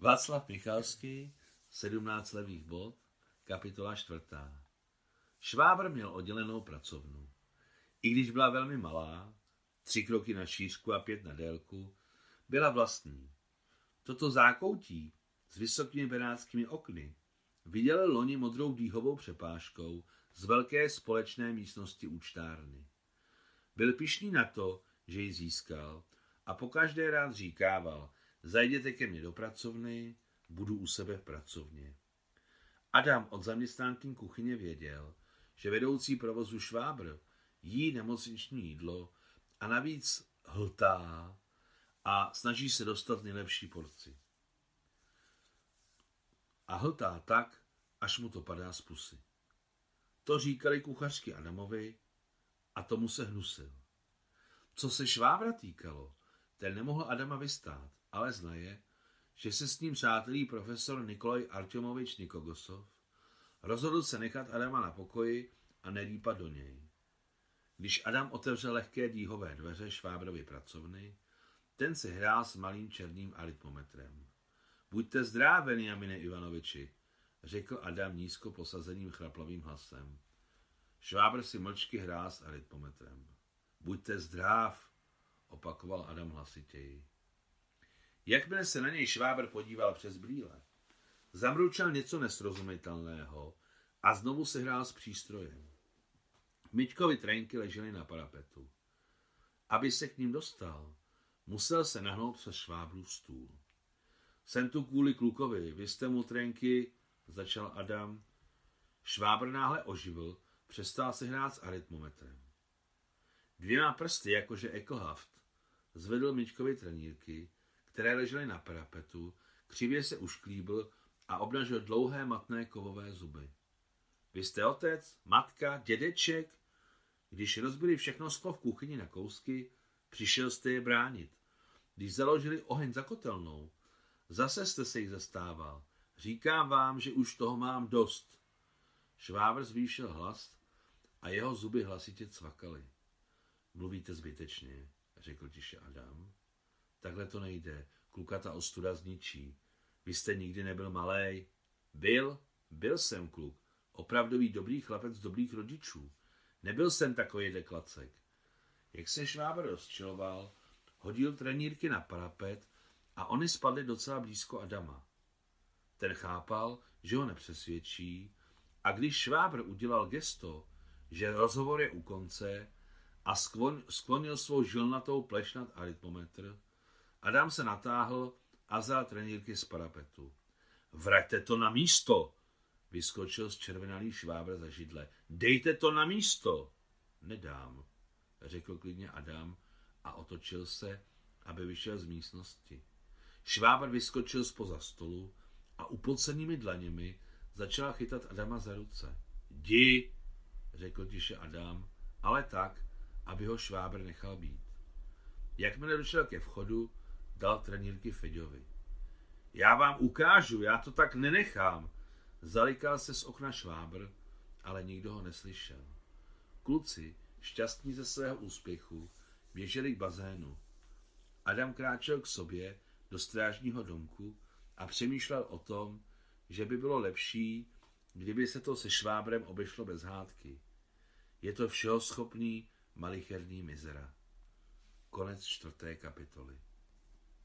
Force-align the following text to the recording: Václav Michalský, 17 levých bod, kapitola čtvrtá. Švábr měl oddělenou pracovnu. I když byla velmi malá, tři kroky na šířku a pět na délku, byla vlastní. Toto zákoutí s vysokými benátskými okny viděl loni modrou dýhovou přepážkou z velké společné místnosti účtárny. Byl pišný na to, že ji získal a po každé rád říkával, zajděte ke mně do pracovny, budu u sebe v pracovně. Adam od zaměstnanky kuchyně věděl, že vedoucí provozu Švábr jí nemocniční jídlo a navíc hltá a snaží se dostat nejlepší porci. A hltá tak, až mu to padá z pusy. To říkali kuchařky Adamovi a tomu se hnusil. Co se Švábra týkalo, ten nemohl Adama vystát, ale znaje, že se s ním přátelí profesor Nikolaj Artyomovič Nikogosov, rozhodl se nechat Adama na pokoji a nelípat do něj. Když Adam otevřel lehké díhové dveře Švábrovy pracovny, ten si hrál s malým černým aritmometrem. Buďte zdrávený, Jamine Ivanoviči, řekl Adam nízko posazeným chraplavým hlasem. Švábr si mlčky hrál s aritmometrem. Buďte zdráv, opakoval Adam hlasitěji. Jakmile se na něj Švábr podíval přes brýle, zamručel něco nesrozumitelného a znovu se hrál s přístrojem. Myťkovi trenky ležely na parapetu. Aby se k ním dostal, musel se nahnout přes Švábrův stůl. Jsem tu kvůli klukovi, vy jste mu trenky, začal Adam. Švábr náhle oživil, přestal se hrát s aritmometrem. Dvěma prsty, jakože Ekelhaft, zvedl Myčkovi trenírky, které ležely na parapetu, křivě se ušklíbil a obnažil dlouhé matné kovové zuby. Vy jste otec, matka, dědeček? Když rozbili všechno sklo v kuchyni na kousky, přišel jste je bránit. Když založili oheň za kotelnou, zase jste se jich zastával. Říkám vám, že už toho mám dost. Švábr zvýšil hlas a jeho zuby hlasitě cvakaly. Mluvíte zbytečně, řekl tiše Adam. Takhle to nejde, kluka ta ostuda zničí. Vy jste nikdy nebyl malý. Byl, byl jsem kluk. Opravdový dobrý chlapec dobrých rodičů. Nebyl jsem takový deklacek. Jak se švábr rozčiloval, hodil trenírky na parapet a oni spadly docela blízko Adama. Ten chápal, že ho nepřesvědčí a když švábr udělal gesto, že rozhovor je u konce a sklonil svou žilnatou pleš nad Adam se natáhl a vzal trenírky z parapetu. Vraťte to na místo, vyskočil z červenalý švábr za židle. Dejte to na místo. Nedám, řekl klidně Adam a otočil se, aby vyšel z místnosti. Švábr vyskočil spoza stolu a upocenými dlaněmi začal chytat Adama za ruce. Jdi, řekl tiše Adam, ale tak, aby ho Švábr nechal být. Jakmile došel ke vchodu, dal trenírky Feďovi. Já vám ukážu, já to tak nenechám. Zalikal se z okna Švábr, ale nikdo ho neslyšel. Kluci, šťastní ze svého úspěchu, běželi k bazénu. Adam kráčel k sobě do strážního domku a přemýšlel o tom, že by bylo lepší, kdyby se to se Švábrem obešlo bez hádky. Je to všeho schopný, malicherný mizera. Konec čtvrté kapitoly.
Václav 0.00 0.48
Michalský, 0.48 1.34
17 1.70 2.32
levých 2.32 2.64
bod, 2.64 2.94
kapitola 3.44 3.94
čtvrtá. 3.94 4.62
Švábr 5.40 5.88
měl 5.88 6.14
oddělenou 6.14 6.60
pracovnu. 6.60 7.30
I 8.02 8.10
když 8.10 8.30
byla 8.30 8.50
velmi 8.50 8.76
malá, 8.76 9.34
tři 9.82 10.02
kroky 10.02 10.34
na 10.34 10.46
šířku 10.46 10.92
a 10.92 11.00
pět 11.00 11.24
na 11.24 11.34
délku, 11.34 11.94
byla 12.48 12.70
vlastní. 12.70 13.30
Toto 14.02 14.30
zákoutí 14.30 15.12
s 15.50 15.56
vysokými 15.56 16.06
benátskými 16.06 16.66
okny 16.66 17.14
viděl 17.64 18.12
loni 18.12 18.36
modrou 18.36 18.74
dýhovou 18.74 19.16
přepážkou 19.16 20.04
z 20.34 20.44
velké 20.44 20.88
společné 20.88 21.52
místnosti 21.52 22.06
účtárny. 22.06 22.86
Byl 23.76 23.92
pišný 23.92 24.30
na 24.30 24.44
to, 24.44 24.82
že 25.06 25.22
ji 25.22 25.32
získal 25.32 26.04
a 26.46 26.54
po 26.54 26.68
každé 26.68 27.10
rád 27.10 27.32
říkával, 27.32 28.10
zajděte 28.42 28.92
ke 28.92 29.06
mně 29.06 29.22
do 29.22 29.32
pracovny, 29.32 30.16
budu 30.48 30.76
u 30.78 30.86
sebe 30.86 31.16
v 31.16 31.22
pracovně. 31.22 31.96
Adam 32.92 33.26
od 33.30 33.44
zaměstnanky 33.44 34.14
kuchyně 34.14 34.56
věděl, 34.56 35.14
že 35.54 35.70
vedoucí 35.70 36.16
provozu 36.16 36.60
Švábr 36.60 37.18
jí 37.62 37.92
nemocniční 37.92 38.68
jídlo 38.68 39.12
a 39.60 39.68
navíc 39.68 40.28
hltá 40.44 41.36
a 42.04 42.34
snaží 42.34 42.70
se 42.70 42.84
dostat 42.84 43.22
nejlepší 43.22 43.68
porci. 43.68 44.18
A 46.68 46.76
hltá 46.76 47.20
tak, 47.20 47.62
až 48.00 48.18
mu 48.18 48.28
to 48.28 48.42
padá 48.42 48.72
z 48.72 48.80
pusy. 48.80 49.20
To 50.24 50.38
říkali 50.38 50.80
kuchařky 50.80 51.34
Adamovi 51.34 51.98
a 52.74 52.82
tomu 52.82 53.08
se 53.08 53.24
hnusil. 53.24 53.72
Co 54.74 54.90
se 54.90 55.06
Švábra 55.06 55.52
týkalo, 55.52 56.14
ten 56.56 56.74
nemohl 56.74 57.06
Adama 57.08 57.36
vystát, 57.36 57.97
ale 58.12 58.32
znaje, 58.32 58.82
že 59.34 59.52
se 59.52 59.68
s 59.68 59.80
ním 59.80 59.92
přátelí 59.92 60.46
profesor 60.46 61.06
Nikolaj 61.06 61.46
Artyomovič 61.50 62.16
Nikogosov, 62.16 62.88
rozhodl 63.62 64.02
se 64.02 64.18
nechat 64.18 64.50
Adama 64.50 64.80
na 64.80 64.90
pokoji 64.90 65.52
a 65.82 65.90
nelípat 65.90 66.38
do 66.38 66.48
něj. 66.48 66.88
Když 67.76 68.06
Adam 68.06 68.32
otevřel 68.32 68.72
lehké 68.72 69.08
díhové 69.08 69.54
dveře 69.54 69.90
Švábrovy 69.90 70.44
pracovny, 70.44 71.16
ten 71.76 71.94
si 71.94 72.10
hrál 72.10 72.44
s 72.44 72.56
malým 72.56 72.90
černým 72.90 73.34
aritmometrem. 73.36 74.26
Buďte 74.90 75.24
zdrávený, 75.24 75.84
Jamine 75.84 76.18
Ivanoviči, 76.18 76.90
řekl 77.44 77.80
Adam 77.82 78.16
nízko 78.16 78.50
posazeným 78.50 79.10
chraplavým 79.10 79.62
hlasem. 79.62 80.18
Švábr 81.00 81.42
si 81.42 81.58
mlčky 81.58 81.98
hrál 81.98 82.30
s 82.30 82.42
aritmometrem. 82.42 83.26
Buďte 83.80 84.18
zdráv, 84.18 84.90
opakoval 85.48 86.06
Adam 86.08 86.30
hlasitěji. 86.30 87.04
Jakmile 88.28 88.64
se 88.64 88.80
na 88.80 88.90
něj 88.90 89.06
Švábr 89.06 89.46
podíval 89.46 89.94
přes 89.94 90.16
brýle, 90.16 90.62
zamručel 91.32 91.92
něco 91.92 92.20
nesrozumitelného 92.20 93.54
a 94.02 94.14
znovu 94.14 94.44
se 94.44 94.62
hrál 94.62 94.84
s 94.84 94.92
přístrojem. 94.92 95.70
Myťkovi 96.72 97.16
trenky 97.16 97.58
ležely 97.58 97.92
na 97.92 98.04
parapetu. 98.04 98.70
Aby 99.68 99.90
se 99.90 100.08
k 100.08 100.18
ním 100.18 100.32
dostal, 100.32 100.94
musel 101.46 101.84
se 101.84 102.02
nahnout 102.02 102.36
přes 102.36 102.56
Švábrův 102.56 103.12
stůl. 103.12 103.58
Jsem 104.46 104.70
tu 104.70 104.84
kvůli 104.84 105.14
klukovi, 105.14 105.70
vy 105.70 105.88
jste 105.88 106.08
mu 106.08 106.22
trenky, 106.22 106.92
začal 107.28 107.72
Adam. 107.74 108.22
Švábr 109.04 109.46
náhle 109.46 109.82
oživil, 109.82 110.36
přestal 110.66 111.12
se 111.12 111.26
hrát 111.26 111.54
s 111.54 111.62
aritmometrem. 111.62 112.42
Dvěma 113.58 113.92
prsty, 113.92 114.30
jakože 114.30 114.70
Ekelhaft, 114.70 115.30
zvedl 115.94 116.32
Myčkovi 116.32 116.76
trenírky, 116.76 117.50
které 117.98 118.14
ležely 118.14 118.46
na 118.46 118.58
parapetu, 118.58 119.34
křivě 119.66 120.02
se 120.02 120.16
ušklíbil 120.16 120.90
a 121.28 121.38
obnažil 121.38 121.80
dlouhé 121.80 122.24
matné 122.24 122.64
kovové 122.64 123.12
zuby. 123.12 123.50
Vy 124.34 124.44
jste 124.44 124.66
otec, 124.66 125.16
matka, 125.24 125.78
dědeček? 125.78 126.54
Když 127.30 127.58
rozbili 127.58 127.96
všechno 127.96 128.30
sklo 128.30 128.52
v 128.52 128.58
kuchyni 128.58 128.96
na 128.96 129.06
kousky, 129.06 129.70
přišel 130.10 130.50
jste 130.50 130.70
je 130.70 130.80
bránit. 130.80 131.30
Když 131.96 132.14
založili 132.14 132.62
oheň 132.62 132.92
za 132.92 133.02
kotelnou, 133.02 133.70
zase 134.28 134.66
jste 134.66 134.84
se 134.84 135.00
jich 135.00 135.10
zastával. 135.10 135.84
Říkám 136.18 136.68
vám, 136.68 137.00
že 137.00 137.12
už 137.12 137.34
toho 137.34 137.56
mám 137.56 137.88
dost. 137.88 138.38
Švábr 139.16 139.64
zvýšil 139.64 140.12
hlas 140.12 140.56
a 141.22 141.28
jeho 141.28 141.54
zuby 141.54 141.82
hlasitě 141.82 142.26
cvakaly. 142.26 142.84
Mluvíte 143.74 144.14
zbytečně, 144.14 144.88
řekl 145.16 145.48
tiše 145.48 145.78
Adam. 145.78 146.32
Takhle 147.00 147.26
to 147.26 147.40
nejde, 147.40 147.88
kluka 148.10 148.38
ta 148.38 148.52
ostuda 148.52 148.94
zničí. 148.94 149.58
Vy 150.06 150.14
jste 150.14 150.34
nikdy 150.34 150.64
nebyl 150.64 150.90
malý. 150.90 151.46
Byl, 151.94 152.38
byl 152.70 152.98
jsem 152.98 153.28
kluk. 153.28 153.56
Opravdový 153.92 154.48
dobrý 154.48 154.80
chlapec 154.80 155.18
dobrých 155.18 155.54
rodičů. 155.54 156.12
Nebyl 156.62 156.90
jsem 156.90 157.14
takový 157.14 157.52
deklacek. 157.52 158.12
Jak 158.92 159.08
se 159.08 159.26
švábr 159.26 159.62
rozčiloval, 159.62 160.52
hodil 160.98 161.36
trenírky 161.36 161.88
na 161.88 162.00
parapet 162.00 162.68
a 163.16 163.26
oni 163.26 163.48
spadly 163.48 163.84
docela 163.84 164.20
blízko 164.20 164.60
Adama. 164.60 165.06
Ten 165.98 166.14
chápal, 166.14 166.78
že 167.02 167.16
ho 167.16 167.26
nepřesvědčí 167.26 168.34
a 168.84 168.92
když 168.92 169.16
švábr 169.16 169.60
udělal 169.60 170.06
gesto, 170.06 170.68
že 171.10 171.32
rozhovor 171.32 171.80
je 171.80 171.90
u 171.90 172.02
konce 172.02 172.72
a 173.24 173.34
sklonil 173.88 174.36
svou 174.36 174.62
žilnatou 174.62 175.22
pleš 175.22 175.54
nad 175.54 175.68
Adam 177.22 177.50
se 177.50 177.64
natáhl 177.64 178.32
a 178.68 178.78
vzal 178.78 179.04
trenírky 179.04 179.56
z 179.56 179.64
parapetu. 179.64 180.32
Vraťte 180.92 181.40
to 181.40 181.56
na 181.56 181.70
místo, 181.70 182.34
vyskočil 182.90 183.50
z 183.50 183.56
červenalý 183.56 184.12
švábr 184.12 184.56
za 184.56 184.68
židle. 184.68 185.08
Dejte 185.30 185.74
to 185.74 185.90
na 185.90 186.04
místo. 186.04 186.72
Nedám, 187.22 187.84
řekl 188.42 188.78
klidně 188.78 189.10
Adam 189.10 189.56
a 190.04 190.12
otočil 190.12 190.66
se, 190.66 191.02
aby 191.42 191.66
vyšel 191.66 191.98
z 191.98 192.04
místnosti. 192.04 192.82
Švábr 193.44 193.88
vyskočil 193.88 194.44
spoza 194.44 194.80
stolu 194.80 195.34
a 195.78 195.86
upocenými 195.86 196.56
dlaněmi 196.56 197.20
začal 197.54 197.92
chytat 197.92 198.22
Adama 198.30 198.58
za 198.58 198.74
ruce. 198.74 199.18
Jdi, 199.50 200.14
řekl 200.74 201.06
tiše 201.06 201.36
Adam, 201.36 201.88
ale 202.22 202.42
tak, 202.42 202.80
aby 203.26 203.46
ho 203.46 203.58
Švábr 203.58 204.00
nechal 204.00 204.36
být. 204.36 204.60
Jakmile 205.58 205.96
došel 205.96 206.24
ke 206.26 206.40
vchodu, 206.40 206.90
dal 207.38 207.58
trenírky 207.58 208.10
Feďovi. 208.10 208.66
Já 209.54 209.74
vám 209.74 209.96
ukážu, 210.00 210.62
já 210.62 210.78
to 210.78 210.92
tak 210.92 211.14
nenechám. 211.14 211.90
Zalikal 212.42 212.98
se 212.98 213.14
z 213.14 213.24
okna 213.24 213.52
Švábr, 213.52 214.08
ale 214.64 214.82
nikdo 214.82 215.12
ho 215.12 215.22
neslyšel. 215.22 215.84
Kluci, 216.62 217.16
šťastní 217.40 217.92
ze 217.92 218.04
svého 218.04 218.36
úspěchu, 218.36 219.10
běželi 219.54 219.94
k 219.94 219.98
bazénu. 219.98 220.58
Adam 221.44 221.74
kráčel 221.74 222.20
k 222.20 222.26
sobě 222.26 222.78
do 223.10 223.18
strážního 223.18 223.82
domku 223.82 224.36
a 224.76 224.86
přemýšlel 224.86 225.46
o 225.48 225.58
tom, 225.58 226.00
že 226.48 226.64
by 226.64 226.76
bylo 226.76 226.98
lepší, 226.98 227.70
kdyby 228.14 228.46
se 228.46 228.60
to 228.60 228.76
se 228.76 228.90
Švábrem 228.90 229.42
obešlo 229.42 229.84
bez 229.84 230.02
hádky. 230.02 230.60
Je 231.42 231.52
to 231.52 231.68
všeho 231.68 232.00
schopný, 232.00 232.68
malicherný 232.94 233.62
mizera. 233.62 234.14
Konec 235.10 235.44
čtvrté 235.44 235.96
kapitoly. 235.96 236.58